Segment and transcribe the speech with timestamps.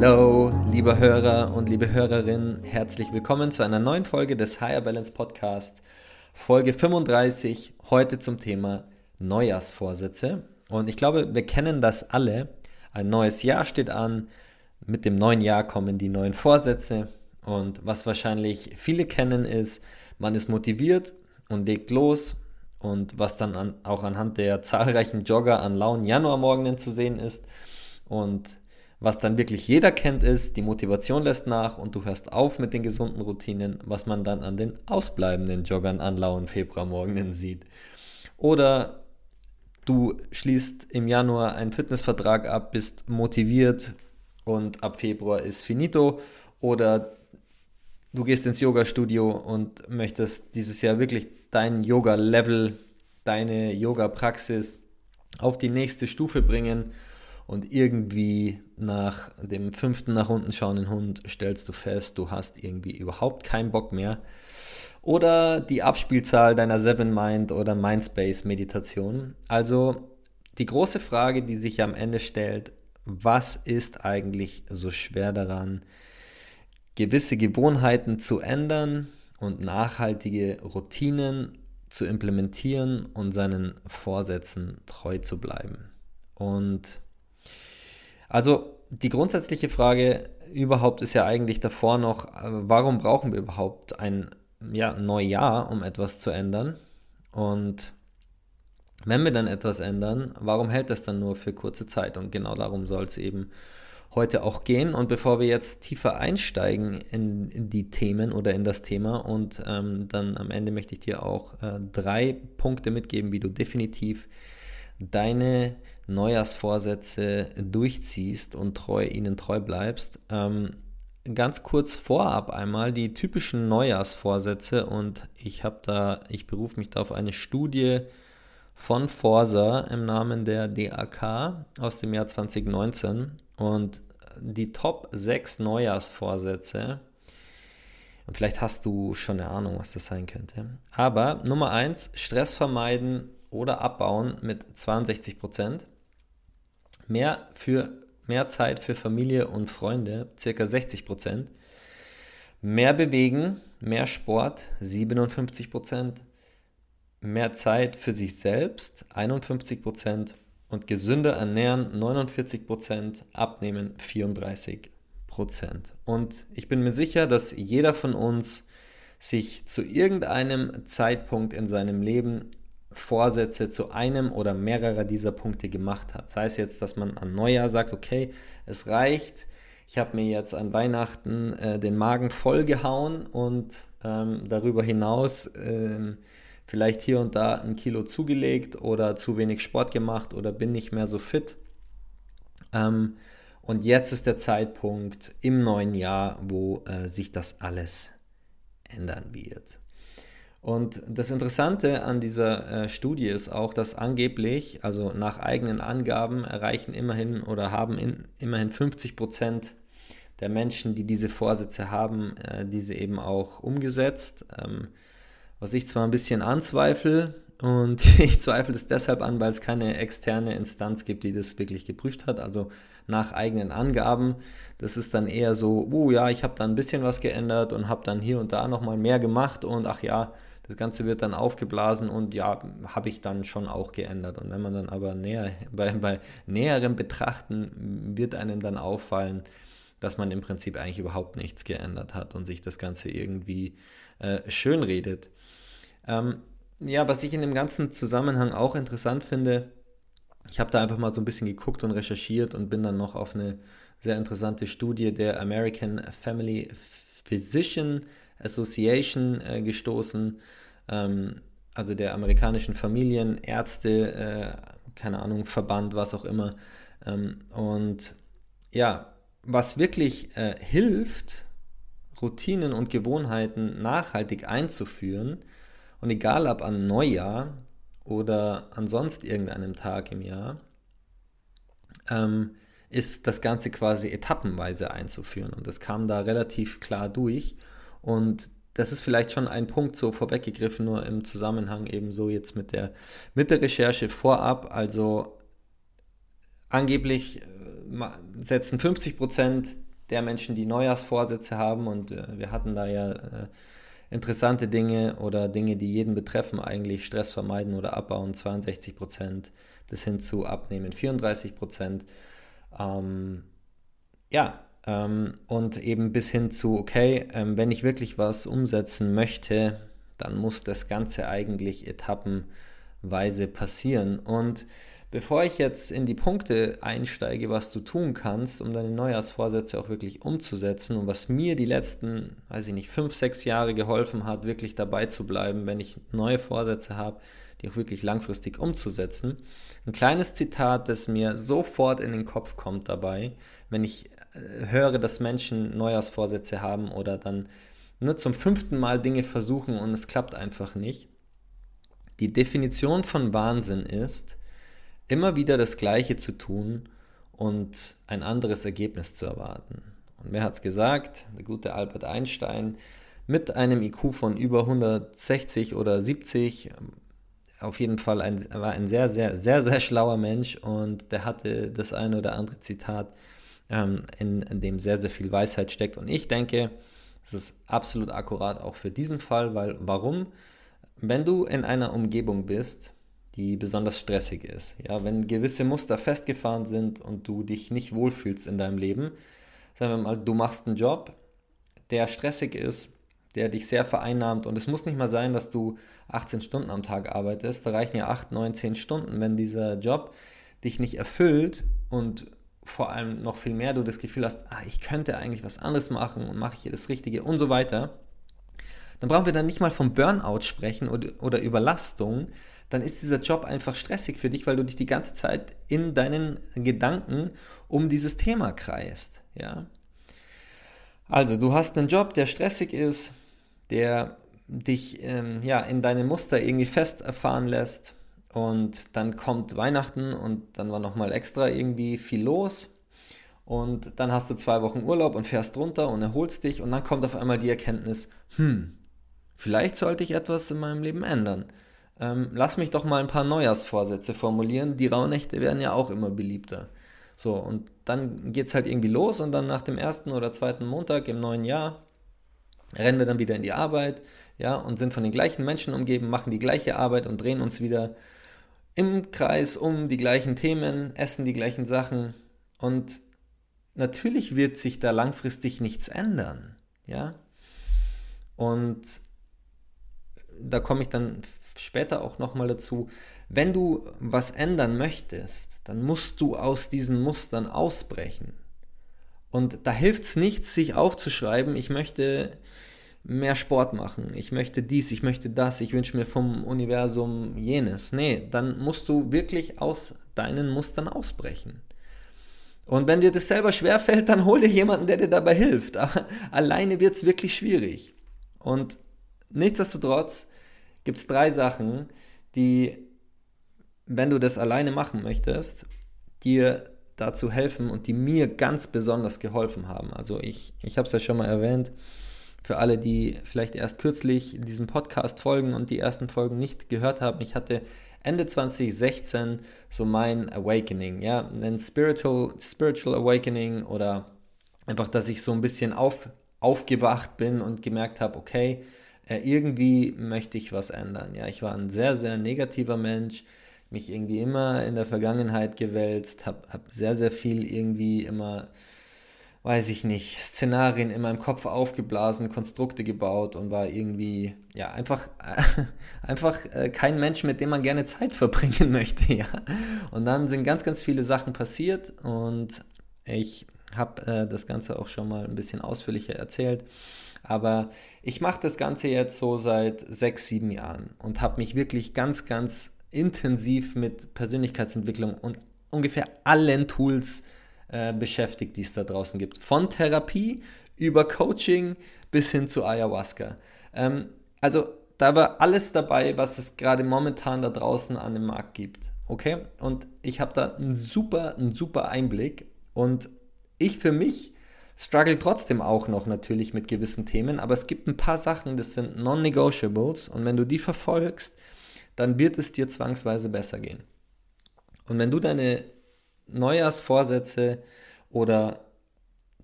[0.00, 5.10] Hallo, liebe Hörer und liebe Hörerinnen, herzlich willkommen zu einer neuen Folge des Higher Balance
[5.10, 5.82] Podcast,
[6.32, 8.84] Folge 35, heute zum Thema
[9.18, 10.44] Neujahrsvorsätze.
[10.70, 12.48] Und ich glaube, wir kennen das alle.
[12.92, 14.28] Ein neues Jahr steht an,
[14.86, 17.08] mit dem neuen Jahr kommen die neuen Vorsätze.
[17.44, 19.82] Und was wahrscheinlich viele kennen, ist,
[20.20, 21.12] man ist motiviert
[21.48, 22.36] und legt los.
[22.78, 27.46] Und was dann an, auch anhand der zahlreichen Jogger an lauen Januarmorgenen zu sehen ist.
[28.08, 28.57] Und
[29.00, 32.72] was dann wirklich jeder kennt, ist, die Motivation lässt nach und du hörst auf mit
[32.72, 37.64] den gesunden Routinen, was man dann an den ausbleibenden Joggern an lauen Februarmorgenen sieht.
[38.36, 39.04] Oder
[39.84, 43.94] du schließt im Januar einen Fitnessvertrag ab, bist motiviert
[44.44, 46.20] und ab Februar ist finito.
[46.60, 47.16] Oder
[48.12, 52.78] du gehst ins Yoga-Studio und möchtest dieses Jahr wirklich dein Yoga-Level,
[53.22, 54.80] deine Yoga-Praxis
[55.38, 56.92] auf die nächste Stufe bringen
[57.46, 62.96] und irgendwie nach dem fünften nach unten schauenden Hund stellst du fest, du hast irgendwie
[62.96, 64.20] überhaupt keinen Bock mehr.
[65.02, 69.34] Oder die Abspielzahl deiner Seven Mind oder Mindspace Meditation.
[69.46, 70.16] Also
[70.58, 72.72] die große Frage, die sich am Ende stellt,
[73.04, 75.82] was ist eigentlich so schwer daran,
[76.94, 85.90] gewisse Gewohnheiten zu ändern und nachhaltige Routinen zu implementieren und seinen Vorsätzen treu zu bleiben.
[86.34, 87.00] Und
[88.28, 94.00] also die grundsätzliche Frage überhaupt ist ja eigentlich davor noch, äh, warum brauchen wir überhaupt
[94.00, 94.30] ein
[94.72, 96.76] ja, Neujahr, um etwas zu ändern?
[97.32, 97.92] Und
[99.04, 102.16] wenn wir dann etwas ändern, warum hält das dann nur für kurze Zeit?
[102.16, 103.50] Und genau darum soll es eben
[104.14, 104.94] heute auch gehen.
[104.94, 109.62] Und bevor wir jetzt tiefer einsteigen in, in die Themen oder in das Thema und
[109.66, 114.28] ähm, dann am Ende möchte ich dir auch äh, drei Punkte mitgeben, wie du definitiv
[114.98, 115.76] deine
[116.08, 120.18] Neujahrsvorsätze durchziehst und treu, ihnen treu bleibst.
[120.30, 120.70] Ähm,
[121.34, 127.00] ganz kurz vorab einmal die typischen Neujahrsvorsätze und ich habe da, ich berufe mich da
[127.00, 128.00] auf eine Studie
[128.74, 134.00] von Forsa im Namen der DAK aus dem Jahr 2019 und
[134.40, 137.00] die Top 6 Neujahrsvorsätze
[138.28, 140.66] und vielleicht hast du schon eine Ahnung, was das sein könnte.
[140.92, 145.86] Aber Nummer 1, Stress vermeiden oder abbauen mit 62 Prozent.
[147.08, 147.90] Mehr, für,
[148.26, 151.50] mehr Zeit für Familie und Freunde, circa 60 Prozent.
[152.60, 156.20] Mehr bewegen, mehr Sport, 57 Prozent.
[157.20, 160.34] Mehr Zeit für sich selbst, 51 Prozent.
[160.68, 163.24] Und gesünder ernähren, 49 Prozent.
[163.32, 164.90] Abnehmen, 34
[165.26, 165.94] Prozent.
[166.04, 168.64] Und ich bin mir sicher, dass jeder von uns
[169.18, 172.50] sich zu irgendeinem Zeitpunkt in seinem Leben
[173.00, 176.30] Vorsätze zu einem oder mehrerer dieser Punkte gemacht hat.
[176.30, 178.32] Sei es jetzt, dass man an Neujahr sagt, okay,
[178.66, 179.46] es reicht,
[179.86, 183.74] ich habe mir jetzt an Weihnachten äh, den Magen vollgehauen und
[184.04, 186.14] ähm, darüber hinaus äh,
[186.66, 190.92] vielleicht hier und da ein Kilo zugelegt oder zu wenig Sport gemacht oder bin nicht
[190.92, 191.56] mehr so fit.
[192.74, 193.16] Ähm,
[193.62, 198.10] und jetzt ist der Zeitpunkt im neuen Jahr, wo äh, sich das alles
[198.84, 199.78] ändern wird.
[200.60, 206.44] Und das Interessante an dieser äh, Studie ist auch, dass angeblich, also nach eigenen Angaben,
[206.44, 209.74] erreichen immerhin oder haben in, immerhin 50 Prozent
[210.40, 214.44] der Menschen, die diese Vorsätze haben, äh, diese eben auch umgesetzt.
[214.62, 214.88] Ähm,
[215.60, 219.96] was ich zwar ein bisschen anzweifle, und ich zweifle es deshalb an, weil es keine
[219.96, 222.40] externe Instanz gibt, die das wirklich geprüft hat.
[222.40, 222.70] Also
[223.06, 224.36] nach eigenen Angaben.
[224.76, 227.88] Das ist dann eher so, oh ja, ich habe da ein bisschen was geändert und
[227.88, 230.32] habe dann hier und da nochmal mehr gemacht und ach ja,
[230.68, 234.38] das Ganze wird dann aufgeblasen und ja, habe ich dann schon auch geändert.
[234.38, 239.42] Und wenn man dann aber näher, bei, bei näherem Betrachten wird einem dann auffallen,
[239.98, 243.76] dass man im Prinzip eigentlich überhaupt nichts geändert hat und sich das Ganze irgendwie
[244.18, 245.30] äh, schön redet.
[246.06, 246.42] Ähm,
[246.80, 249.72] ja, was ich in dem ganzen Zusammenhang auch interessant finde,
[250.50, 253.14] ich habe da einfach mal so ein bisschen geguckt und recherchiert und bin dann noch
[253.14, 253.58] auf eine
[254.00, 256.68] sehr interessante Studie der American Family
[257.24, 258.06] Physician
[258.38, 260.40] Association äh, gestoßen.
[260.88, 261.40] Ähm,
[261.74, 266.56] also der amerikanischen Familien, Ärzte, äh, keine Ahnung, Verband, was auch immer.
[267.06, 268.16] Ähm, und
[268.72, 269.12] ja,
[269.42, 271.44] was wirklich äh, hilft,
[272.20, 275.38] Routinen und Gewohnheiten nachhaltig einzuführen,
[276.00, 277.58] und egal ob an Neujahr
[278.04, 280.60] oder an sonst irgendeinem Tag im Jahr,
[282.08, 282.54] ähm,
[282.90, 285.52] ist das Ganze quasi etappenweise einzuführen.
[285.52, 287.56] Und das kam da relativ klar durch.
[288.02, 292.54] Und das ist vielleicht schon ein Punkt so vorweggegriffen, nur im Zusammenhang eben so jetzt
[292.54, 292.92] mit der,
[293.34, 294.74] mit der Recherche vorab.
[294.74, 295.36] Also
[296.68, 297.44] angeblich äh,
[298.40, 299.68] setzen 50 Prozent
[300.10, 303.48] der Menschen, die Neujahrsvorsätze haben, und äh, wir hatten da ja äh,
[304.10, 309.50] interessante Dinge oder Dinge, die jeden betreffen, eigentlich Stress vermeiden oder abbauen, 62 Prozent
[309.88, 312.04] bis hin zu abnehmen, 34 Prozent.
[312.78, 313.44] Ähm,
[314.30, 319.78] ja, und eben bis hin zu, okay, ähm, wenn ich wirklich was umsetzen möchte,
[320.16, 324.18] dann muss das Ganze eigentlich etappenweise passieren.
[324.18, 324.64] Und
[325.10, 329.90] bevor ich jetzt in die Punkte einsteige, was du tun kannst, um deine Neujahrsvorsätze auch
[329.90, 334.46] wirklich umzusetzen und was mir die letzten, weiß ich nicht, fünf, sechs Jahre geholfen hat,
[334.46, 337.20] wirklich dabei zu bleiben, wenn ich neue Vorsätze habe,
[337.60, 339.36] die auch wirklich langfristig umzusetzen.
[339.86, 343.32] Ein kleines Zitat, das mir sofort in den Kopf kommt dabei,
[343.70, 344.10] wenn ich
[344.70, 347.48] höre, dass Menschen Neujahrsvorsätze haben oder dann
[348.00, 351.08] nur zum fünften Mal Dinge versuchen und es klappt einfach nicht.
[352.20, 354.36] Die Definition von Wahnsinn ist,
[355.08, 356.88] immer wieder das Gleiche zu tun
[357.32, 359.82] und ein anderes Ergebnis zu erwarten.
[360.22, 361.26] Und wer hat es gesagt?
[361.36, 362.76] Der gute Albert Einstein
[363.26, 366.70] mit einem IQ von über 160 oder 70
[367.60, 371.70] auf jeden Fall ein, war ein sehr, sehr, sehr, sehr schlauer Mensch und der hatte
[371.70, 373.12] das eine oder andere Zitat,
[373.70, 375.96] ähm, in, in, dem sehr, sehr viel Weisheit steckt.
[375.96, 376.70] Und ich denke,
[377.24, 380.26] es ist absolut akkurat auch für diesen Fall, weil warum?
[380.96, 382.92] Wenn du in einer Umgebung bist,
[383.36, 388.46] die besonders stressig ist, ja, wenn gewisse Muster festgefahren sind und du dich nicht wohlfühlst
[388.46, 389.12] in deinem Leben,
[389.74, 391.12] sagen wir mal, du machst einen Job,
[391.90, 392.90] der stressig ist,
[393.34, 394.46] der dich sehr vereinnahmt.
[394.46, 395.78] Und es muss nicht mal sein, dass du
[396.08, 397.64] 18 Stunden am Tag arbeitest.
[397.64, 399.20] Da reichen ja 8, 9, 10 Stunden.
[399.20, 400.14] Wenn dieser Job
[400.64, 402.30] dich nicht erfüllt und
[402.68, 405.90] vor allem noch viel mehr du das Gefühl hast, ah, ich könnte eigentlich was anderes
[405.90, 407.98] machen und mache ich hier das Richtige und so weiter,
[409.00, 412.28] dann brauchen wir dann nicht mal vom Burnout sprechen oder, oder Überlastung.
[412.68, 415.94] Dann ist dieser Job einfach stressig für dich, weil du dich die ganze Zeit in
[415.94, 417.30] deinen Gedanken
[417.68, 419.22] um dieses Thema kreist.
[419.34, 419.66] Ja?
[421.08, 423.12] Also, du hast einen Job, der stressig ist,
[423.70, 424.16] der
[424.48, 427.94] dich ähm, ja, in deine Muster irgendwie fest erfahren lässt.
[428.32, 432.74] Und dann kommt Weihnachten und dann war nochmal extra irgendwie viel los.
[433.44, 436.60] Und dann hast du zwei Wochen Urlaub und fährst runter und erholst dich.
[436.60, 438.76] Und dann kommt auf einmal die Erkenntnis, hm,
[439.36, 441.46] vielleicht sollte ich etwas in meinem Leben ändern.
[441.98, 444.76] Ähm, lass mich doch mal ein paar Neujahrsvorsätze formulieren.
[444.76, 446.68] Die Rauhnächte werden ja auch immer beliebter.
[447.16, 450.66] So, und dann geht es halt irgendwie los und dann nach dem ersten oder zweiten
[450.66, 451.82] Montag im neuen Jahr
[452.76, 454.02] rennen wir dann wieder in die Arbeit,
[454.36, 457.60] ja, und sind von den gleichen Menschen umgeben, machen die gleiche Arbeit und drehen uns
[457.60, 457.96] wieder
[458.78, 462.14] im Kreis um die gleichen Themen, essen die gleichen Sachen
[462.58, 463.00] und
[463.74, 466.54] natürlich wird sich da langfristig nichts ändern,
[466.86, 467.16] ja.
[468.36, 469.00] Und
[470.40, 471.22] da komme ich dann
[471.56, 472.88] später auch nochmal dazu,
[473.28, 478.32] wenn du was ändern möchtest, dann musst du aus diesen Mustern ausbrechen.
[479.30, 482.38] Und da hilft es nichts, sich aufzuschreiben, ich möchte
[483.08, 487.92] mehr Sport machen, ich möchte dies, ich möchte das, ich wünsche mir vom Universum jenes.
[487.92, 491.62] Nee, dann musst du wirklich aus deinen Mustern ausbrechen.
[492.66, 495.78] Und wenn dir das selber schwerfällt, dann hol dir jemanden, der dir dabei hilft.
[495.78, 497.94] Aber alleine wird es wirklich schwierig.
[498.38, 498.76] Und
[499.30, 500.28] nichtsdestotrotz
[500.84, 501.88] gibt es drei Sachen,
[502.34, 502.76] die,
[503.86, 505.64] wenn du das alleine machen möchtest,
[506.24, 509.94] dir dazu helfen und die mir ganz besonders geholfen haben.
[509.94, 511.72] Also ich, ich habe es ja schon mal erwähnt,
[512.48, 517.02] für alle, die vielleicht erst kürzlich diesem Podcast folgen und die ersten Folgen nicht gehört
[517.02, 517.60] haben, ich hatte
[518.02, 524.06] Ende 2016 so mein Awakening, ja, ein Spiritual, Spiritual Awakening oder
[524.64, 526.08] einfach, dass ich so ein bisschen auf,
[526.40, 528.64] aufgewacht bin und gemerkt habe, okay,
[529.10, 531.14] äh, irgendwie möchte ich was ändern.
[531.14, 533.24] Ja, ich war ein sehr, sehr negativer Mensch,
[533.68, 538.48] mich irgendwie immer in der Vergangenheit gewälzt, habe hab sehr, sehr viel irgendwie immer,
[539.48, 545.08] weiß ich nicht, Szenarien in meinem Kopf aufgeblasen, Konstrukte gebaut und war irgendwie, ja, einfach,
[546.02, 549.24] einfach äh, kein Mensch, mit dem man gerne Zeit verbringen möchte, ja.
[549.90, 552.62] Und dann sind ganz, ganz viele Sachen passiert und
[553.06, 556.66] ich habe äh, das Ganze auch schon mal ein bisschen ausführlicher erzählt.
[557.22, 557.70] Aber
[558.02, 562.26] ich mache das Ganze jetzt so seit sechs, sieben Jahren und habe mich wirklich ganz,
[562.26, 565.38] ganz intensiv mit Persönlichkeitsentwicklung und
[565.70, 567.37] ungefähr allen Tools äh,
[567.92, 569.38] beschäftigt, die es da draußen gibt.
[569.44, 570.42] Von Therapie
[570.78, 571.76] über Coaching
[572.10, 573.36] bis hin zu Ayahuasca.
[573.74, 574.08] Ähm,
[574.40, 578.90] also da war alles dabei, was es gerade momentan da draußen an dem Markt gibt.
[579.06, 579.42] Okay?
[579.60, 582.46] Und ich habe da einen super, einen super Einblick.
[582.74, 583.08] Und
[583.58, 584.32] ich für mich
[584.76, 588.74] struggle trotzdem auch noch natürlich mit gewissen Themen, aber es gibt ein paar Sachen, das
[588.74, 590.08] sind Non-Negotiables.
[590.08, 591.34] Und wenn du die verfolgst,
[591.96, 593.82] dann wird es dir zwangsweise besser gehen.
[594.88, 595.64] Und wenn du deine
[596.28, 597.62] Neujahrsvorsätze
[598.10, 598.60] oder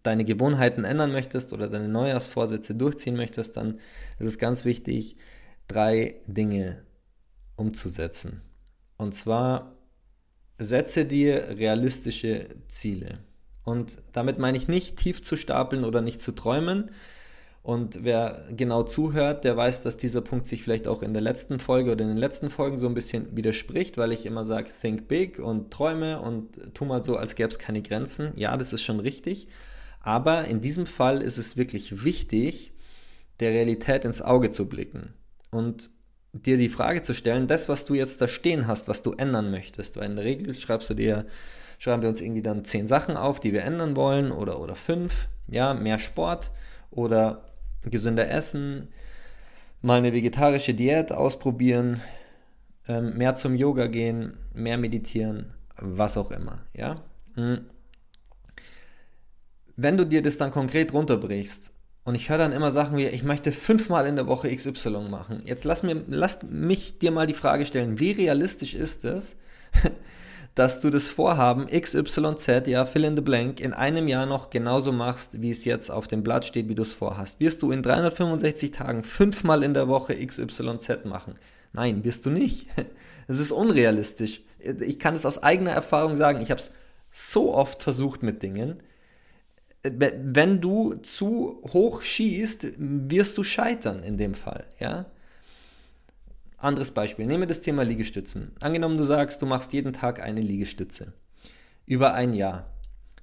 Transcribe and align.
deine 0.03 0.25
Gewohnheiten 0.25 0.85
ändern 0.85 1.13
möchtest 1.13 1.53
oder 1.53 1.69
deine 1.69 1.89
Neujahrsvorsätze 1.89 2.75
durchziehen 2.75 3.17
möchtest, 3.17 3.57
dann 3.57 3.81
ist 4.19 4.27
es 4.27 4.39
ganz 4.39 4.65
wichtig, 4.65 5.17
drei 5.67 6.17
Dinge 6.27 6.83
umzusetzen. 7.57 8.43
Und 8.97 9.15
zwar 9.15 9.77
setze 10.59 11.05
dir 11.05 11.57
realistische 11.59 12.49
Ziele. 12.69 13.19
Und 13.65 13.99
damit 14.13 14.39
meine 14.39 14.59
ich 14.59 14.69
nicht 14.69 14.99
tief 14.99 15.23
zu 15.23 15.37
stapeln 15.37 15.85
oder 15.85 16.03
nicht 16.03 16.21
zu 16.21 16.33
träumen. 16.33 16.91
Und 17.65 18.05
wer 18.05 18.45
genau 18.55 18.83
zuhört, 18.83 19.45
der 19.45 19.57
weiß, 19.57 19.83
dass 19.83 19.97
dieser 19.97 20.21
Punkt 20.21 20.47
sich 20.47 20.63
vielleicht 20.63 20.87
auch 20.87 21.03
in 21.03 21.15
der 21.15 21.23
letzten 21.23 21.59
Folge 21.59 21.93
oder 21.93 22.03
in 22.03 22.11
den 22.11 22.19
letzten 22.19 22.51
Folgen 22.51 22.77
so 22.77 22.87
ein 22.87 22.93
bisschen 22.93 23.35
widerspricht, 23.35 23.97
weil 23.97 24.13
ich 24.13 24.27
immer 24.27 24.45
sage, 24.45 24.69
think 24.83 25.09
big 25.09 25.39
und 25.39 25.71
träume 25.71 26.21
und 26.21 26.75
tu 26.75 26.85
mal 26.85 27.03
so, 27.03 27.17
als 27.17 27.37
gäbe 27.37 27.49
es 27.49 27.59
keine 27.59 27.81
Grenzen. 27.81 28.33
Ja, 28.37 28.55
das 28.59 28.75
ist 28.75 28.83
schon 28.83 29.01
richtig. 29.01 29.49
Aber 30.01 30.45
in 30.45 30.61
diesem 30.61 30.85
Fall 30.85 31.23
ist 31.23 31.39
es 31.39 31.57
wirklich 31.57 32.05
wichtig, 32.05 32.75
der 33.41 33.53
Realität 33.53 34.05
ins 34.05 34.21
Auge 34.21 34.51
zu 34.51 34.69
blicken 34.69 35.15
und 35.51 35.89
dir 36.35 36.59
die 36.59 36.69
Frage 36.69 37.01
zu 37.01 37.15
stellen, 37.15 37.47
das, 37.47 37.71
was 37.71 37.87
du 37.87 37.95
jetzt 37.95 38.21
da 38.21 38.29
stehen 38.29 38.67
hast, 38.67 38.89
was 38.89 39.01
du 39.01 39.13
ändern 39.13 39.51
möchtest, 39.51 39.97
weil 39.97 40.11
in 40.11 40.17
der 40.17 40.27
Regel 40.27 40.55
schreibst 40.55 40.91
du 40.91 40.95
dir, 40.95 41.25
schreiben 41.79 42.03
wir 42.03 42.11
uns 42.11 42.21
irgendwie 42.21 42.43
dann 42.43 42.67
zehn 42.67 42.87
Sachen 42.87 43.17
auf, 43.17 43.41
die 43.41 43.55
wir 43.55 43.63
ändern 43.63 43.97
wollen 43.97 44.33
oder, 44.33 44.61
oder 44.61 44.75
fünf, 44.75 45.29
ja, 45.49 45.73
mehr 45.73 45.99
Sport 45.99 46.51
oder 46.91 47.54
gesünder 47.91 48.31
essen, 48.31 48.89
mal 49.83 49.99
eine 49.99 50.13
vegetarische 50.13 50.75
Diät 50.75 51.13
ausprobieren, 51.13 52.01
ähm, 52.89 53.17
mehr 53.17 53.35
zum 53.35 53.55
Yoga 53.55 53.87
gehen, 53.87 54.39
mehr 54.53 54.79
meditieren, 54.79 55.55
was 55.77 56.17
auch 56.17 56.31
immer, 56.31 56.57
ja. 56.75 57.03
Hm 57.35 57.67
wenn 59.77 59.97
du 59.97 60.05
dir 60.07 60.23
das 60.23 60.37
dann 60.37 60.51
konkret 60.51 60.93
runterbrichst, 60.93 61.71
und 62.07 62.15
ich 62.15 62.29
höre 62.29 62.37
dann 62.37 62.53
immer 62.53 62.71
Sachen 62.71 62.99
wie, 62.99 63.07
ich 63.07 63.23
möchte 63.23 63.51
fünfmal 63.51 64.07
in 64.07 64.17
der 64.17 64.27
Woche 64.27 64.55
XY 64.55 65.09
machen. 65.09 65.39
Jetzt 65.47 65.65
lass, 65.65 65.83
mir, 65.83 66.05
lass 66.07 66.43
mich 66.43 66.99
dir 66.99 67.11
mal 67.11 67.27
die 67.27 67.33
Frage 67.33 67.65
stellen, 67.65 67.99
wie 67.99 68.13
realistisch 68.13 68.75
ist 68.75 69.07
es, 69.07 69.37
dass 70.55 70.81
du 70.81 70.91
das 70.91 71.09
Vorhaben 71.09 71.67
XYZ, 71.67 72.67
ja, 72.67 72.87
fill 72.87 73.05
in 73.05 73.17
the 73.17 73.23
blank, 73.23 73.61
in 73.61 73.73
einem 73.73 74.09
Jahr 74.09 74.27
noch 74.27 74.51
genauso 74.51 74.93
machst, 74.93 75.41
wie 75.41 75.51
es 75.51 75.65
jetzt 75.65 75.91
auf 75.91 76.07
dem 76.07 76.23
Blatt 76.23 76.45
steht, 76.45 76.69
wie 76.69 76.75
du 76.75 76.83
es 76.83 76.95
vorhast? 76.95 77.41
Wirst 77.41 77.63
du 77.63 77.73
in 77.73 77.83
365 77.83 78.71
Tagen 78.71 79.05
fünfmal 79.05 79.63
in 79.63 79.75
der 79.75 79.89
Woche 79.89 80.15
XYZ 80.15 81.05
machen? 81.05 81.35
Nein, 81.73 82.05
wirst 82.05 82.27
du 82.27 82.31
nicht. 82.31 82.69
Es 83.27 83.39
ist 83.39 83.53
unrealistisch. 83.53 84.43
Ich 84.59 84.99
kann 84.99 85.15
es 85.15 85.25
aus 85.25 85.43
eigener 85.43 85.71
Erfahrung 85.71 86.15
sagen. 86.15 86.43
Ich 86.43 86.51
habe 86.51 86.61
es 86.61 86.73
so 87.11 87.55
oft 87.55 87.83
versucht 87.83 88.23
mit 88.23 88.43
Dingen 88.43 88.83
wenn 89.85 90.61
du 90.61 90.95
zu 90.95 91.63
hoch 91.73 92.03
schießt, 92.03 92.69
wirst 92.79 93.37
du 93.37 93.45
scheitern 93.45 94.03
in 94.03 94.17
dem 94.17 94.35
Fall, 94.35 94.65
ja. 94.81 95.07
Anderes 96.65 96.91
Beispiel, 96.91 97.27
nehme 97.27 97.47
das 97.47 97.61
Thema 97.61 97.85
Liegestützen. 97.85 98.53
Angenommen, 98.61 98.99
du 98.99 99.05
sagst, 99.05 99.43
du 99.43 99.47
machst 99.47 99.73
jeden 99.73 99.93
Tag 99.93 100.21
eine 100.21 100.41
Liegestütze 100.41 101.13
über 101.87 102.15
ein 102.15 102.33
Jahr. 102.33 102.71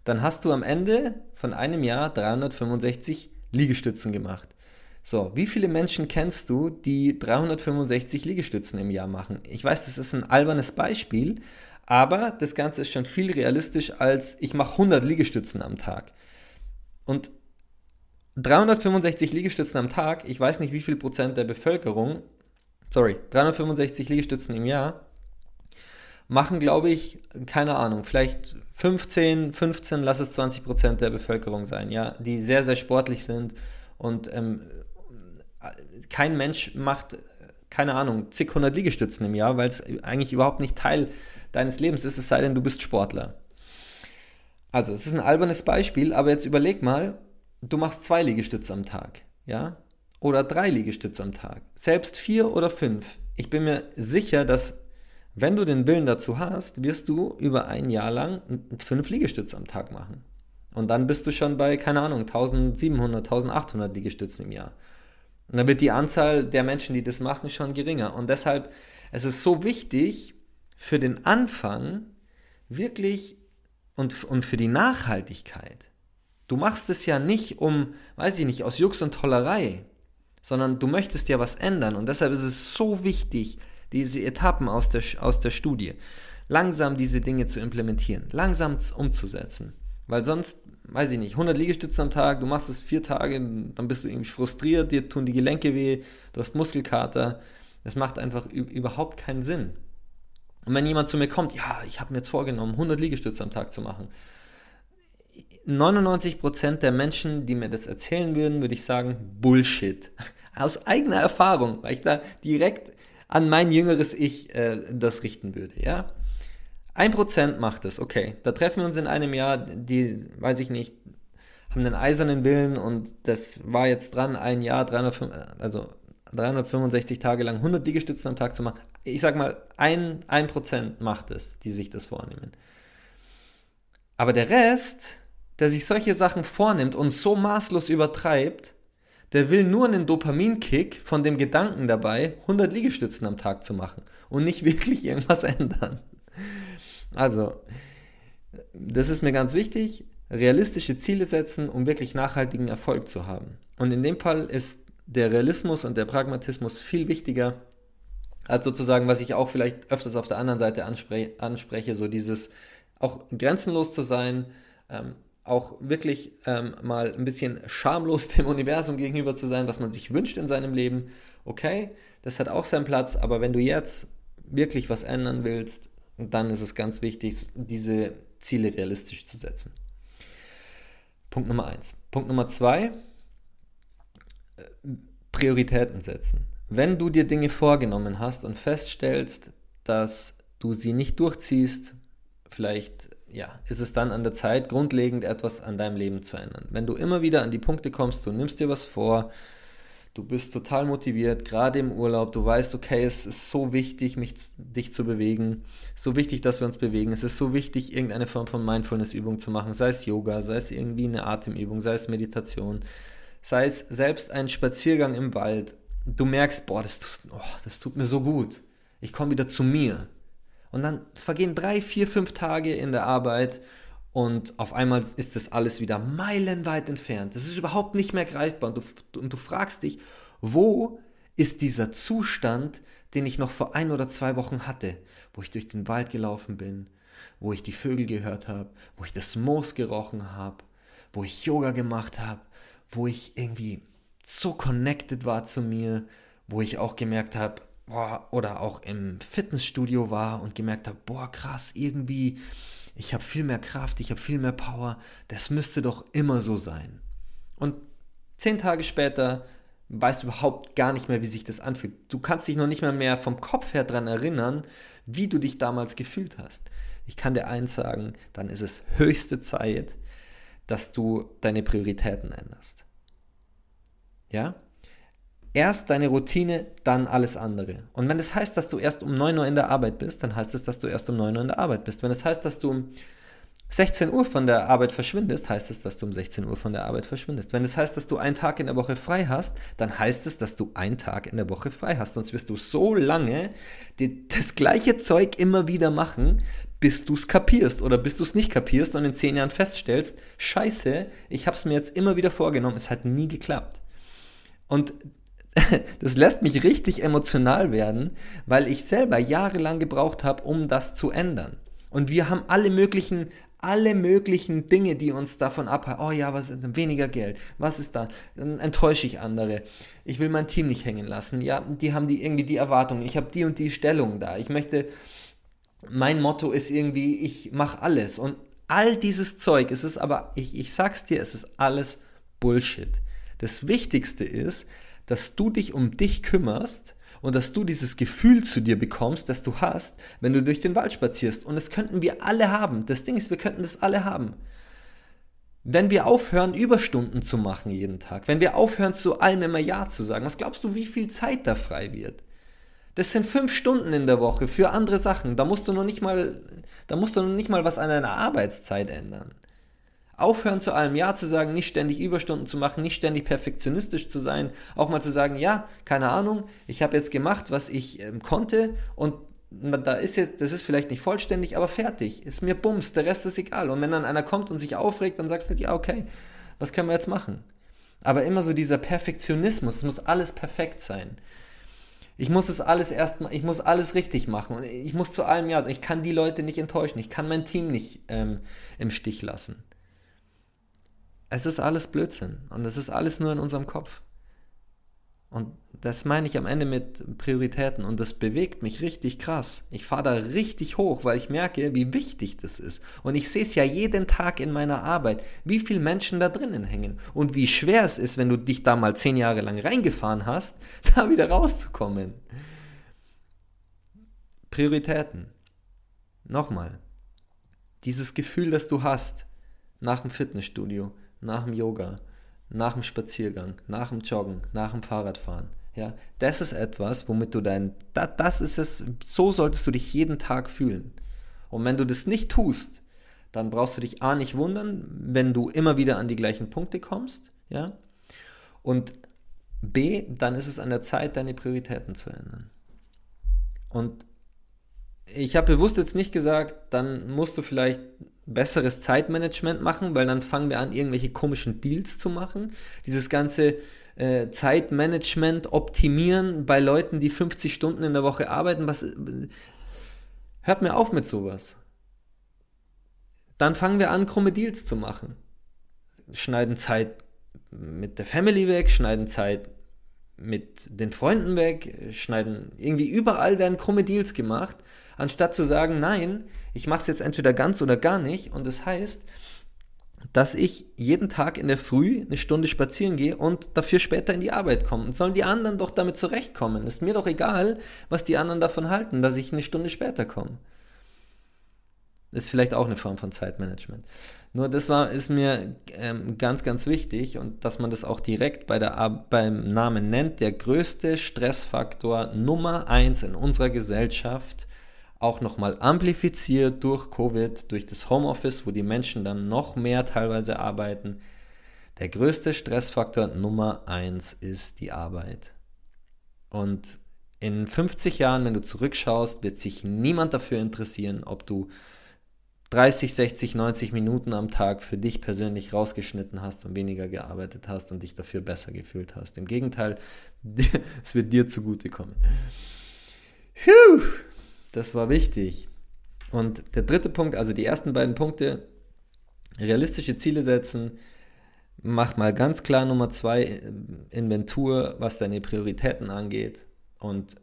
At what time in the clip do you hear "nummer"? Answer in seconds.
181.48-181.68, 182.28-182.48, 502.14-502.70, 513.08-513.64, 542.66-542.90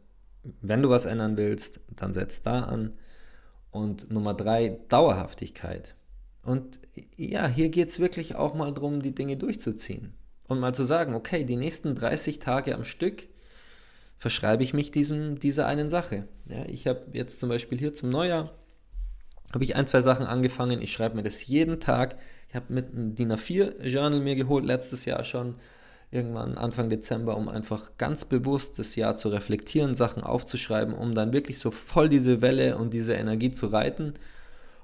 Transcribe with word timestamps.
wenn 0.61 0.81
du 0.81 0.89
was 0.89 1.05
ändern 1.05 1.37
willst, 1.37 1.81
dann 1.95 2.13
setz 2.13 2.41
da 2.41 2.63
an. 2.63 2.93
Und 3.71 4.11
Nummer 4.11 4.33
drei, 4.33 4.79
Dauerhaftigkeit. 4.87 5.95
Und 6.43 6.79
ja, 7.15 7.47
hier 7.47 7.69
geht 7.69 7.89
es 7.89 7.99
wirklich 7.99 8.35
auch 8.35 8.53
mal 8.55 8.73
darum, 8.73 9.01
die 9.01 9.13
Dinge 9.13 9.37
durchzuziehen. 9.37 10.13
Und 10.47 10.59
mal 10.59 10.73
zu 10.73 10.83
sagen, 10.83 11.13
okay, 11.13 11.43
die 11.43 11.57
nächsten 11.57 11.93
30 11.93 12.39
Tage 12.39 12.73
am 12.73 12.83
Stück 12.83 13.27
verschreibe 14.17 14.63
ich 14.63 14.73
mich 14.73 14.91
diesem, 14.91 15.39
dieser 15.39 15.67
einen 15.67 15.89
Sache. 15.89 16.27
Ja, 16.47 16.65
ich 16.65 16.87
habe 16.87 17.05
jetzt 17.13 17.39
zum 17.39 17.49
Beispiel 17.49 17.77
hier 17.77 17.93
zum 17.93 18.09
Neujahr, 18.09 18.51
habe 19.53 19.63
ich 19.63 19.75
ein, 19.75 19.87
zwei 19.87 20.01
Sachen 20.01 20.25
angefangen. 20.25 20.81
Ich 20.81 20.91
schreibe 20.91 21.15
mir 21.15 21.23
das 21.23 21.45
jeden 21.45 21.79
Tag. 21.79 22.17
Ich 22.49 22.55
habe 22.55 22.73
mit 22.73 22.91
einem 22.91 23.15
DIN 23.15 23.31
A4-Journal 23.31 24.19
mir 24.19 24.35
geholt, 24.35 24.65
letztes 24.65 25.05
Jahr 25.05 25.23
schon, 25.23 25.55
irgendwann 26.11 26.57
Anfang 26.57 26.89
Dezember, 26.89 27.37
um 27.37 27.49
einfach 27.49 27.97
ganz 27.97 28.25
bewusst 28.25 28.79
das 28.79 28.95
Jahr 28.95 29.15
zu 29.15 29.29
reflektieren, 29.29 29.95
Sachen 29.95 30.23
aufzuschreiben, 30.23 30.93
um 30.93 31.13
dann 31.13 31.33
wirklich 31.33 31.59
so 31.59 31.71
voll 31.71 32.09
diese 32.09 32.41
Welle 32.41 32.77
und 32.77 32.93
diese 32.93 33.13
Energie 33.13 33.51
zu 33.51 33.67
reiten. 33.67 34.13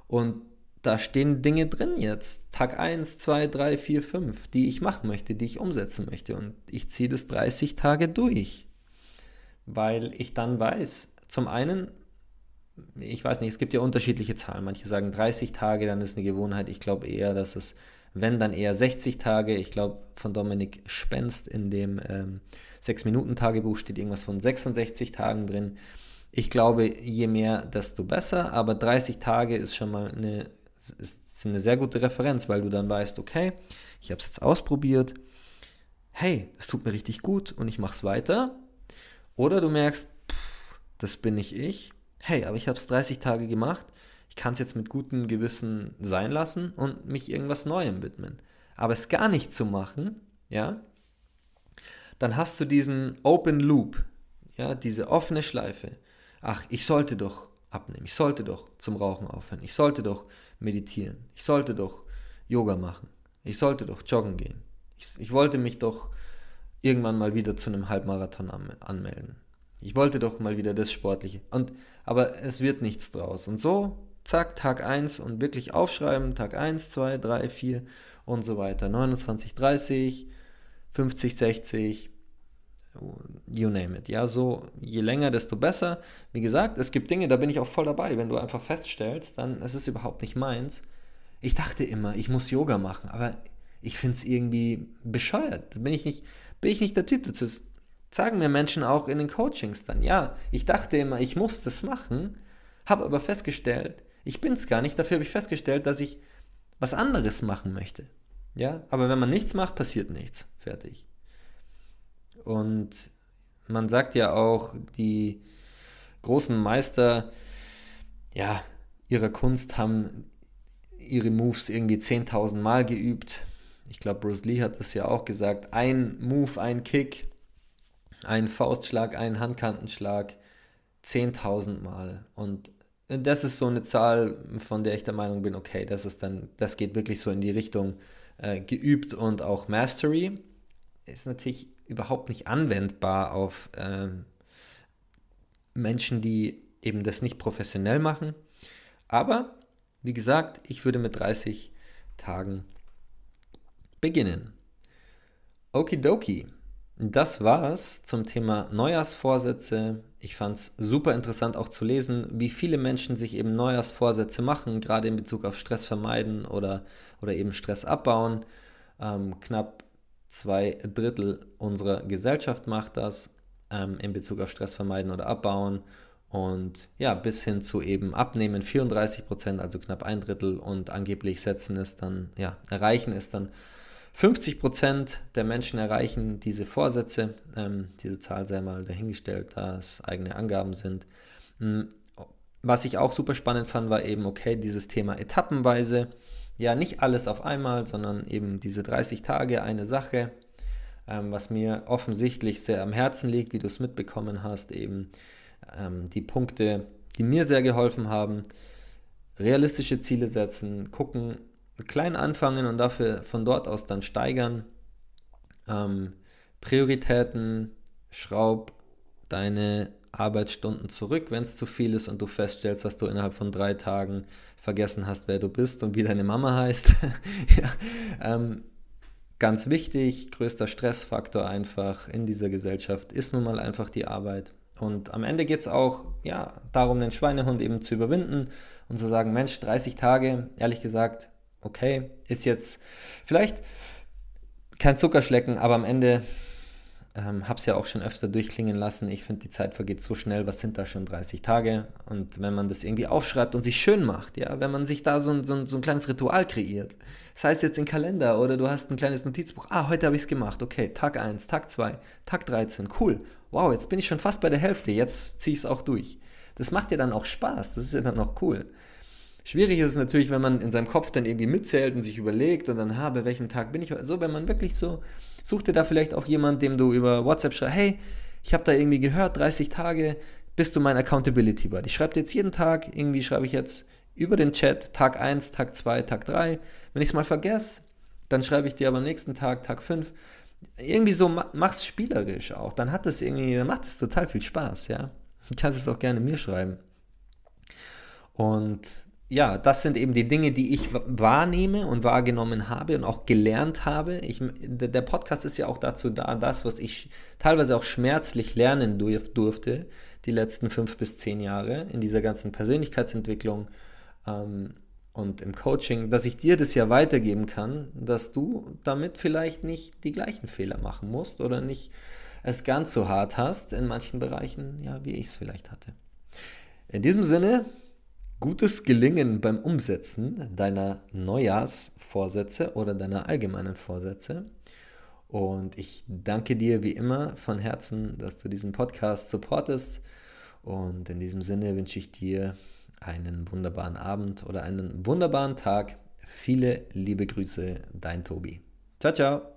Und 0.07 0.41
da 0.81 0.99
stehen 0.99 1.41
Dinge 1.41 1.65
drin 1.65 1.93
jetzt. 1.97 2.51
Tag 2.51 2.79
1, 2.79 3.17
2, 3.17 3.47
3, 3.47 3.77
4, 3.77 4.03
5, 4.03 4.47
die 4.49 4.69
ich 4.69 4.81
machen 4.81 5.07
möchte, 5.07 5.33
die 5.33 5.45
ich 5.45 5.59
umsetzen 5.59 6.05
möchte. 6.09 6.35
Und 6.35 6.53
ich 6.69 6.89
ziehe 6.89 7.09
das 7.09 7.25
30 7.27 7.75
Tage 7.75 8.07
durch 8.07 8.65
weil 9.65 10.11
ich 10.15 10.33
dann 10.33 10.59
weiß, 10.59 11.13
zum 11.27 11.47
einen, 11.47 11.89
ich 12.99 13.23
weiß 13.23 13.41
nicht, 13.41 13.49
es 13.49 13.57
gibt 13.57 13.73
ja 13.73 13.79
unterschiedliche 13.79 14.35
Zahlen. 14.35 14.63
Manche 14.63 14.87
sagen 14.87 15.11
30 15.11 15.51
Tage, 15.51 15.85
dann 15.85 16.01
ist 16.01 16.17
eine 16.17 16.25
Gewohnheit. 16.25 16.69
Ich 16.69 16.79
glaube 16.79 17.07
eher, 17.07 17.33
dass 17.33 17.55
es, 17.55 17.75
wenn 18.15 18.39
dann 18.39 18.53
eher 18.53 18.73
60 18.73 19.17
Tage. 19.17 19.55
Ich 19.55 19.69
glaube, 19.69 19.97
von 20.15 20.33
Dominik 20.33 20.81
Spenst 20.87 21.47
in 21.47 21.69
dem 21.69 21.99
ähm, 22.07 22.41
6-Minuten-Tagebuch 22.81 23.77
steht 23.77 23.97
irgendwas 23.97 24.23
von 24.23 24.39
66 24.39 25.11
Tagen 25.11 25.45
drin. 25.45 25.77
Ich 26.31 26.49
glaube, 26.49 26.87
je 27.01 27.27
mehr, 27.27 27.65
desto 27.65 28.05
besser. 28.05 28.53
Aber 28.53 28.73
30 28.73 29.19
Tage 29.19 29.57
ist 29.57 29.75
schon 29.75 29.91
mal 29.91 30.11
eine, 30.11 30.45
ist 30.97 31.45
eine 31.45 31.59
sehr 31.59 31.75
gute 31.77 32.01
Referenz, 32.01 32.47
weil 32.47 32.61
du 32.61 32.69
dann 32.69 32.89
weißt, 32.89 33.19
okay, 33.19 33.51
ich 34.01 34.11
habe 34.11 34.19
es 34.19 34.27
jetzt 34.27 34.41
ausprobiert. 34.41 35.13
Hey, 36.11 36.49
es 36.57 36.67
tut 36.67 36.85
mir 36.85 36.93
richtig 36.93 37.21
gut 37.21 37.51
und 37.51 37.67
ich 37.67 37.79
mache 37.79 37.93
es 37.93 38.03
weiter 38.05 38.55
oder 39.35 39.59
du 39.59 39.69
merkst, 39.69 40.07
pff, 40.31 40.79
das 40.99 41.17
bin 41.17 41.35
nicht 41.35 41.53
ich. 41.53 41.91
Hey, 42.19 42.45
aber 42.45 42.55
ich 42.55 42.69
habe 42.69 42.77
es 42.77 42.87
30 42.87 43.19
Tage 43.19 43.47
gemacht. 43.47 43.85
Ich 44.35 44.41
kann 44.41 44.53
es 44.53 44.59
jetzt 44.59 44.75
mit 44.75 44.89
gutem 44.89 45.27
Gewissen 45.27 45.95
sein 46.01 46.29
lassen 46.29 46.73
und 46.73 47.05
mich 47.05 47.31
irgendwas 47.31 47.65
Neuem 47.65 48.03
widmen. 48.03 48.41
Aber 48.75 48.91
es 48.91 49.07
gar 49.07 49.29
nicht 49.29 49.53
zu 49.53 49.65
machen, 49.65 50.19
ja, 50.49 50.81
dann 52.19 52.35
hast 52.35 52.59
du 52.59 52.65
diesen 52.65 53.17
Open 53.23 53.61
Loop, 53.61 54.03
ja, 54.57 54.75
diese 54.75 55.07
offene 55.07 55.41
Schleife. 55.41 55.97
Ach, 56.41 56.63
ich 56.67 56.85
sollte 56.85 57.15
doch 57.15 57.47
abnehmen, 57.69 58.05
ich 58.05 58.13
sollte 58.13 58.43
doch 58.43 58.69
zum 58.77 58.97
Rauchen 58.97 59.27
aufhören, 59.27 59.63
ich 59.63 59.73
sollte 59.73 60.03
doch 60.03 60.25
meditieren, 60.59 61.17
ich 61.33 61.43
sollte 61.43 61.73
doch 61.73 62.03
Yoga 62.47 62.75
machen, 62.75 63.07
ich 63.43 63.57
sollte 63.57 63.85
doch 63.85 64.03
joggen 64.05 64.35
gehen, 64.35 64.61
ich, 64.97 65.07
ich 65.17 65.31
wollte 65.31 65.57
mich 65.57 65.79
doch 65.79 66.09
irgendwann 66.81 67.17
mal 67.17 67.35
wieder 67.35 67.55
zu 67.57 67.69
einem 67.69 67.89
Halbmarathon 67.89 68.49
anmelden. 68.49 69.37
Ich 69.81 69.95
wollte 69.95 70.19
doch 70.19 70.39
mal 70.39 70.57
wieder 70.57 70.73
das 70.73 70.91
Sportliche. 70.91 71.41
Und, 71.51 71.73
aber 72.03 72.41
es 72.41 72.61
wird 72.61 72.81
nichts 72.81 73.11
draus. 73.11 73.47
Und 73.47 73.59
so, 73.59 74.05
zack, 74.25 74.55
Tag 74.57 74.83
1 74.83 75.19
und 75.19 75.41
wirklich 75.41 75.73
aufschreiben, 75.73 76.35
Tag 76.35 76.55
1, 76.55 76.89
2, 76.89 77.17
3, 77.17 77.49
4 77.49 77.83
und 78.25 78.43
so 78.43 78.57
weiter. 78.57 78.89
29, 78.89 79.55
30, 79.55 80.27
50, 80.91 81.35
60, 81.37 82.09
you 83.47 83.69
name 83.69 83.97
it. 83.97 84.09
Ja, 84.09 84.27
so 84.27 84.67
je 84.81 85.01
länger, 85.01 85.31
desto 85.31 85.55
besser. 85.55 86.01
Wie 86.33 86.41
gesagt, 86.41 86.77
es 86.77 86.91
gibt 86.91 87.09
Dinge, 87.09 87.27
da 87.27 87.37
bin 87.37 87.49
ich 87.49 87.59
auch 87.59 87.67
voll 87.67 87.85
dabei. 87.85 88.17
Wenn 88.17 88.29
du 88.29 88.37
einfach 88.37 88.61
feststellst, 88.61 89.37
dann 89.37 89.61
es 89.61 89.75
ist 89.75 89.87
überhaupt 89.87 90.21
nicht 90.21 90.35
meins. 90.35 90.83
Ich 91.39 91.55
dachte 91.55 91.83
immer, 91.83 92.15
ich 92.15 92.27
muss 92.27 92.51
Yoga 92.51 92.77
machen, 92.77 93.09
aber 93.09 93.37
ich 93.81 93.97
finde 93.97 94.15
es 94.15 94.23
irgendwie 94.23 94.89
bescheuert. 95.03 95.81
Bin 95.83 95.93
ich 95.93 96.05
nicht 96.05 96.25
bin 96.61 96.71
ich 96.71 96.81
nicht 96.81 96.95
der 96.95 97.05
Typ 97.05 97.23
dazu. 97.23 97.45
Das 97.45 97.61
sagen 98.11 98.39
mir 98.39 98.49
Menschen 98.49 98.83
auch 98.83 99.07
in 99.07 99.17
den 99.17 99.27
Coachings 99.27 99.83
dann. 99.83 100.01
Ja, 100.01 100.35
ich 100.51 100.65
dachte 100.65 100.97
immer, 100.97 101.19
ich 101.19 101.35
muss 101.35 101.61
das 101.61 101.83
machen, 101.83 102.37
habe 102.85 103.05
aber 103.05 103.19
festgestellt, 103.19 104.01
ich 104.25 104.41
bin 104.41 104.53
es 104.53 104.67
gar 104.67 104.81
nicht. 104.81 104.99
Dafür 104.99 105.15
habe 105.15 105.23
ich 105.23 105.29
festgestellt, 105.29 105.85
dass 105.85 106.01
ich 106.01 106.19
was 106.79 106.93
anderes 106.93 107.41
machen 107.41 107.71
möchte. 107.71 108.07
Ja, 108.55 108.83
aber 108.89 109.07
wenn 109.07 109.19
man 109.19 109.29
nichts 109.29 109.53
macht, 109.53 109.75
passiert 109.75 110.09
nichts. 110.09 110.45
Fertig. 110.57 111.05
Und 112.43 113.09
man 113.67 113.87
sagt 113.87 114.15
ja 114.15 114.33
auch, 114.33 114.73
die 114.97 115.41
großen 116.21 116.57
Meister 116.57 117.31
ja, 118.33 118.61
ihrer 119.07 119.29
Kunst 119.29 119.77
haben 119.77 120.25
ihre 120.97 121.29
Moves 121.31 121.69
irgendwie 121.69 121.97
10.000 121.97 122.55
Mal 122.57 122.85
geübt 122.85 123.45
ich 123.89 123.99
glaube, 123.99 124.19
Bruce 124.19 124.45
Lee 124.45 124.61
hat 124.61 124.79
das 124.79 124.93
ja 124.93 125.07
auch 125.07 125.25
gesagt, 125.25 125.73
ein 125.73 126.17
Move, 126.19 126.59
ein 126.59 126.83
Kick, 126.83 127.29
ein 128.23 128.47
Faustschlag, 128.47 129.15
ein 129.15 129.39
Handkantenschlag, 129.39 130.35
10.000 131.03 131.81
Mal. 131.81 132.25
Und 132.35 132.71
das 133.07 133.43
ist 133.43 133.57
so 133.57 133.67
eine 133.67 133.83
Zahl, 133.83 134.37
von 134.59 134.83
der 134.83 134.95
ich 134.95 135.03
der 135.03 135.13
Meinung 135.13 135.41
bin, 135.41 135.55
okay, 135.55 135.85
das 135.85 136.05
ist 136.05 136.23
dann, 136.23 136.49
das 136.57 136.77
geht 136.77 136.95
wirklich 136.95 137.21
so 137.21 137.31
in 137.31 137.41
die 137.41 137.51
Richtung 137.51 137.95
äh, 138.37 138.59
geübt 138.59 139.13
und 139.13 139.41
auch 139.41 139.67
Mastery. 139.67 140.39
Ist 141.05 141.27
natürlich 141.27 141.67
überhaupt 141.85 142.29
nicht 142.29 142.47
anwendbar 142.47 143.33
auf 143.33 143.69
äh, 143.73 144.07
Menschen, 145.75 146.21
die 146.21 146.63
eben 146.81 147.03
das 147.03 147.21
nicht 147.21 147.37
professionell 147.37 147.99
machen. 147.99 148.33
Aber, 149.07 149.55
wie 150.01 150.13
gesagt, 150.13 150.61
ich 150.67 150.83
würde 150.85 150.99
mit 150.99 151.19
30 151.19 151.71
Tagen 152.17 152.65
beginnen. 154.01 154.53
Okidoki. 155.73 156.47
Das 156.97 157.43
war's 157.43 158.03
zum 158.03 158.25
Thema 158.25 158.69
Neujahrsvorsätze. 158.71 160.03
Ich 160.19 160.35
fand 160.35 160.57
es 160.57 160.73
super 160.77 161.13
interessant 161.13 161.57
auch 161.57 161.67
zu 161.67 161.83
lesen, 161.83 162.27
wie 162.31 162.49
viele 162.49 162.77
Menschen 162.77 163.17
sich 163.17 163.35
eben 163.35 163.55
Neujahrsvorsätze 163.55 164.41
machen, 164.41 164.79
gerade 164.79 165.09
in 165.09 165.17
Bezug 165.17 165.43
auf 165.43 165.57
Stress 165.57 165.85
vermeiden 165.85 166.45
oder, 166.45 166.85
oder 167.21 167.33
eben 167.33 167.51
Stress 167.51 167.83
abbauen. 167.83 168.45
Ähm, 168.99 169.39
knapp 169.41 169.83
zwei 170.29 170.77
Drittel 170.83 171.45
unserer 171.57 172.01
Gesellschaft 172.03 172.67
macht 172.67 172.95
das 172.95 173.29
ähm, 173.71 173.97
in 173.99 174.13
Bezug 174.13 174.39
auf 174.39 174.51
Stress 174.51 174.73
vermeiden 174.73 175.11
oder 175.11 175.27
abbauen. 175.27 175.83
Und 176.29 176.89
ja, 176.97 177.13
bis 177.13 177.43
hin 177.43 177.61
zu 177.61 177.81
eben 177.81 178.13
abnehmen 178.13 178.61
34 178.61 179.25
Prozent, 179.27 179.59
also 179.59 179.79
knapp 179.79 180.03
ein 180.03 180.21
Drittel. 180.21 180.57
Und 180.57 180.89
angeblich 180.89 181.41
setzen 181.41 181.75
es 181.75 181.97
dann, 181.97 182.29
ja, 182.37 182.57
erreichen 182.69 183.11
es 183.11 183.29
dann 183.29 183.49
50 184.17 184.61
Prozent 184.61 185.19
der 185.35 185.43
Menschen 185.43 185.77
erreichen 185.77 186.39
diese 186.39 186.65
Vorsätze. 186.65 187.33
Ähm, 187.57 187.89
diese 188.01 188.17
Zahl 188.21 188.47
sei 188.47 188.61
mal 188.61 188.85
dahingestellt, 188.85 189.51
da 189.55 189.77
es 189.77 190.01
eigene 190.05 190.35
Angaben 190.37 190.73
sind. 190.73 191.05
Hm, 191.59 191.89
was 192.61 192.85
ich 192.85 192.97
auch 192.97 193.11
super 193.11 193.35
spannend 193.35 193.67
fand, 193.67 193.89
war 193.89 194.03
eben, 194.05 194.25
okay, 194.25 194.55
dieses 194.55 194.87
Thema 194.87 195.19
etappenweise. 195.19 196.07
Ja, 196.57 196.75
nicht 196.75 197.01
alles 197.01 197.27
auf 197.27 197.43
einmal, 197.43 197.85
sondern 197.85 198.25
eben 198.27 198.61
diese 198.61 198.83
30 198.83 199.21
Tage 199.21 199.61
eine 199.63 199.85
Sache. 199.85 200.31
Ähm, 201.09 201.33
was 201.33 201.49
mir 201.49 201.83
offensichtlich 201.87 202.61
sehr 202.61 202.81
am 202.83 202.93
Herzen 202.93 203.29
liegt, 203.29 203.51
wie 203.51 203.59
du 203.59 203.67
es 203.67 203.81
mitbekommen 203.81 204.43
hast, 204.43 204.71
eben 204.71 205.11
ähm, 205.77 206.09
die 206.09 206.21
Punkte, 206.21 206.87
die 207.17 207.23
mir 207.23 207.45
sehr 207.45 207.61
geholfen 207.61 208.07
haben. 208.07 208.43
Realistische 209.37 209.99
Ziele 209.99 210.29
setzen, 210.29 210.89
gucken, 210.91 211.37
klein 211.83 212.15
anfangen 212.15 212.65
und 212.65 212.77
dafür 212.77 213.23
von 213.23 213.45
dort 213.45 213.67
aus 213.67 213.85
dann 213.85 214.01
steigern. 214.01 214.65
Ähm, 215.67 216.13
Prioritäten, 216.61 217.71
schraub 218.09 218.71
deine 219.29 219.91
Arbeitsstunden 220.11 220.89
zurück, 220.89 221.27
wenn 221.29 221.43
es 221.43 221.57
zu 221.57 221.65
viel 221.65 221.93
ist 221.93 222.07
und 222.07 222.21
du 222.21 222.27
feststellst, 222.27 222.85
dass 222.85 222.97
du 222.97 223.07
innerhalb 223.07 223.33
von 223.33 223.51
drei 223.51 223.73
Tagen 223.73 224.25
vergessen 224.55 225.05
hast, 225.05 225.27
wer 225.27 225.39
du 225.39 225.49
bist 225.49 225.83
und 225.83 225.95
wie 225.95 226.03
deine 226.03 226.23
Mama 226.23 226.55
heißt. 226.55 226.95
ja, 227.61 227.69
ähm, 228.21 228.63
ganz 229.37 229.69
wichtig, 229.69 230.31
größter 230.31 230.67
Stressfaktor 230.67 231.47
einfach 231.47 232.07
in 232.07 232.25
dieser 232.25 232.49
Gesellschaft 232.49 233.11
ist 233.11 233.33
nun 233.33 233.43
mal 233.43 233.59
einfach 233.59 233.89
die 233.89 234.07
Arbeit. 234.07 234.53
Und 234.79 235.13
am 235.13 235.23
Ende 235.23 235.45
geht 235.45 235.61
es 235.61 235.67
auch 235.67 236.05
ja, 236.23 236.53
darum, 236.71 236.99
den 236.99 237.11
Schweinehund 237.11 237.61
eben 237.61 237.81
zu 237.81 237.93
überwinden 237.93 238.49
und 238.89 238.97
zu 238.97 239.07
sagen, 239.07 239.33
Mensch, 239.33 239.59
30 239.59 239.95
Tage, 239.95 240.49
ehrlich 240.57 240.81
gesagt, 240.81 241.29
okay, 241.65 242.09
ist 242.27 242.45
jetzt 242.45 242.79
vielleicht 243.25 243.61
kein 244.79 244.97
Zuckerschlecken, 244.97 245.57
aber 245.57 245.75
am 245.75 245.85
Ende 245.85 246.21
ähm, 247.15 247.47
habe 247.47 247.59
es 247.59 247.65
ja 247.65 247.75
auch 247.75 247.85
schon 247.85 248.01
öfter 248.01 248.27
durchklingen 248.27 248.75
lassen. 248.75 249.09
Ich 249.09 249.23
finde, 249.23 249.43
die 249.43 249.49
Zeit 249.49 249.73
vergeht 249.73 250.01
so 250.01 250.15
schnell. 250.15 250.47
Was 250.47 250.59
sind 250.59 250.77
da 250.77 250.85
schon 250.85 251.05
30 251.05 251.41
Tage? 251.41 251.87
Und 252.05 252.41
wenn 252.41 252.53
man 252.53 252.67
das 252.67 252.83
irgendwie 252.83 253.07
aufschreibt 253.07 253.55
und 253.55 253.63
sich 253.63 253.77
schön 253.77 254.03
macht, 254.03 254.37
ja, 254.37 254.59
wenn 254.59 254.71
man 254.71 254.85
sich 254.85 255.01
da 255.01 255.21
so 255.21 255.31
ein, 255.31 255.43
so 255.45 255.55
ein, 255.55 255.65
so 255.65 255.77
ein 255.77 255.81
kleines 255.81 256.09
Ritual 256.09 256.45
kreiert, 256.45 256.95
das 257.33 257.43
heißt 257.45 257.63
jetzt 257.63 257.77
in 257.77 257.85
Kalender 257.85 258.39
oder 258.41 258.57
du 258.57 258.67
hast 258.67 258.91
ein 258.91 258.97
kleines 258.97 259.23
Notizbuch. 259.23 259.67
Ah, 259.69 259.87
heute 259.87 260.07
habe 260.07 260.15
ich 260.15 260.23
es 260.23 260.27
gemacht. 260.27 260.61
Okay, 260.61 260.89
Tag 260.93 261.17
1, 261.17 261.47
Tag 261.47 261.69
2, 261.69 261.97
Tag 262.25 262.45
13. 262.45 262.89
Cool. 262.99 263.19
Wow, 263.51 263.71
jetzt 263.71 263.89
bin 263.89 263.99
ich 263.99 264.07
schon 264.07 264.19
fast 264.19 264.41
bei 264.41 264.49
der 264.49 264.59
Hälfte. 264.59 264.91
Jetzt 264.91 265.41
ziehe 265.41 265.53
ich 265.53 265.59
es 265.59 265.65
auch 265.65 265.81
durch. 265.81 266.17
Das 266.55 266.71
macht 266.71 266.91
ja 266.91 266.97
dann 266.97 267.13
auch 267.13 267.25
Spaß. 267.25 267.75
Das 267.75 267.85
ist 267.85 267.93
ja 267.93 268.01
dann 268.01 268.19
auch 268.19 268.41
cool. 268.41 268.65
Schwierig 269.47 269.77
ist 269.77 269.89
es 269.89 269.95
natürlich, 269.95 270.31
wenn 270.31 270.41
man 270.41 270.59
in 270.59 270.71
seinem 270.71 270.87
Kopf 270.87 271.11
dann 271.11 271.25
irgendwie 271.25 271.45
mitzählt 271.45 271.95
und 271.95 272.01
sich 272.01 272.17
überlegt 272.17 272.67
und 272.67 272.77
dann, 272.77 272.97
ha, 272.97 273.11
bei 273.11 273.25
welchem 273.25 273.47
Tag 273.47 273.71
bin 273.71 273.83
ich? 273.83 273.93
So, 274.01 274.19
wenn 274.19 274.31
man 274.31 274.47
wirklich 274.47 274.75
so, 274.75 274.97
such 275.43 275.61
dir 275.61 275.71
da 275.71 275.83
vielleicht 275.83 276.15
auch 276.15 276.25
jemand, 276.25 276.63
dem 276.63 276.79
du 276.79 276.91
über 276.91 277.25
WhatsApp 277.25 277.53
schreibst, 277.53 277.75
hey, 277.75 277.99
ich 278.43 278.55
habe 278.55 278.63
da 278.63 278.71
irgendwie 278.71 278.99
gehört, 278.99 279.37
30 279.37 279.69
Tage, 279.69 280.17
bist 280.55 280.75
du 280.75 280.79
mein 280.79 280.97
Accountability 280.97 281.67
Buddy. 281.67 281.85
Ich 281.87 281.93
schreibe 281.93 282.15
dir 282.15 282.21
jetzt 282.21 282.33
jeden 282.33 282.51
Tag, 282.51 282.97
irgendwie 282.97 283.21
schreibe 283.21 283.45
ich 283.45 283.51
jetzt 283.51 283.85
über 284.15 284.35
den 284.35 284.51
Chat 284.51 284.93
Tag 284.93 285.21
1, 285.21 285.51
Tag 285.51 285.75
2, 285.75 286.01
Tag 286.01 286.25
3. 286.25 286.59
Wenn 286.93 287.01
ich 287.03 287.09
es 287.09 287.13
mal 287.13 287.23
vergesse, 287.23 287.81
dann 288.29 288.41
schreibe 288.41 288.67
ich 288.67 288.73
dir 288.73 288.87
aber 288.87 288.97
am 288.97 289.03
nächsten 289.03 289.35
Tag, 289.35 289.61
Tag 289.61 289.83
5. 289.83 290.11
Irgendwie 290.77 291.13
so, 291.13 291.29
mach's 291.53 291.85
spielerisch 291.85 292.51
auch. 292.51 292.73
Dann 292.73 292.91
hat 292.91 293.05
es 293.05 293.21
irgendwie, 293.21 293.53
dann 293.53 293.67
macht 293.67 293.85
es 293.85 293.99
total 293.99 294.27
viel 294.27 294.41
Spaß, 294.41 294.87
ja. 294.87 295.11
Du 295.49 295.55
kannst 295.55 295.77
es 295.77 295.87
auch 295.87 295.99
gerne 295.99 296.19
mir 296.19 296.39
schreiben. 296.39 296.77
Und 298.33 299.04
ja, 299.27 299.57
das 299.57 299.81
sind 299.81 299.97
eben 299.97 300.13
die 300.13 300.27
Dinge, 300.27 300.51
die 300.51 300.73
ich 300.73 300.89
wahrnehme 300.93 301.87
und 301.87 302.03
wahrgenommen 302.03 302.69
habe 302.69 302.95
und 302.95 303.03
auch 303.03 303.25
gelernt 303.25 303.85
habe. 303.85 304.19
Ich, 304.19 304.39
der 304.41 305.01
Podcast 305.01 305.45
ist 305.45 305.57
ja 305.57 305.67
auch 305.67 305.79
dazu 305.79 306.11
da, 306.11 306.35
das, 306.35 306.63
was 306.63 306.77
ich 306.77 307.09
teilweise 307.39 307.75
auch 307.75 307.83
schmerzlich 307.83 308.55
lernen 308.55 308.99
durf, 308.99 309.33
durfte, 309.33 309.87
die 310.25 310.31
letzten 310.31 310.69
fünf 310.69 310.97
bis 310.97 311.17
zehn 311.17 311.39
Jahre 311.39 311.87
in 311.91 312.01
dieser 312.01 312.21
ganzen 312.21 312.51
Persönlichkeitsentwicklung 312.51 313.65
ähm, 314.27 314.75
und 315.11 315.41
im 315.41 315.55
Coaching, 315.55 316.11
dass 316.11 316.25
ich 316.25 316.37
dir 316.37 316.55
das 316.55 316.75
ja 316.75 316.89
weitergeben 316.89 317.47
kann, 317.47 317.87
dass 317.95 318.31
du 318.31 318.77
damit 318.83 319.17
vielleicht 319.17 319.63
nicht 319.63 320.03
die 320.03 320.11
gleichen 320.11 320.47
Fehler 320.47 320.77
machen 320.79 321.09
musst 321.09 321.41
oder 321.41 321.61
nicht 321.61 321.91
es 322.43 322.63
ganz 322.63 322.93
so 322.93 323.07
hart 323.07 323.37
hast 323.37 323.73
in 323.73 323.87
manchen 323.87 324.19
Bereichen, 324.19 324.83
ja, 324.83 325.03
wie 325.03 325.15
ich 325.15 325.27
es 325.27 325.35
vielleicht 325.35 325.71
hatte. 325.71 325.93
In 326.89 327.01
diesem 327.01 327.23
Sinne, 327.23 327.65
gutes 328.39 328.83
Gelingen 328.83 329.41
beim 329.41 329.59
Umsetzen 329.59 330.55
deiner 330.55 331.01
Neujahrsvorsätze 331.11 332.73
oder 332.75 332.93
deiner 332.93 333.27
allgemeinen 333.29 333.75
Vorsätze. 333.75 334.45
Und 335.27 335.77
ich 335.77 336.03
danke 336.07 336.55
dir 336.55 336.83
wie 336.83 336.91
immer 336.91 337.35
von 337.37 337.59
Herzen, 337.59 338.17
dass 338.17 338.37
du 338.37 338.47
diesen 338.47 338.71
Podcast 338.71 339.29
supportest. 339.29 340.01
Und 340.63 341.09
in 341.09 341.19
diesem 341.19 341.41
Sinne 341.41 341.75
wünsche 341.75 341.99
ich 341.99 342.11
dir 342.11 342.55
einen 342.99 343.51
wunderbaren 343.51 343.97
Abend 343.97 344.45
oder 344.45 344.63
einen 344.63 345.05
wunderbaren 345.05 345.55
Tag. 345.55 345.97
Viele 346.25 346.85
liebe 346.93 347.25
Grüße, 347.27 347.81
dein 347.93 348.23
Tobi. 348.23 348.61
Ciao, 348.99 349.13
ciao. 349.13 349.51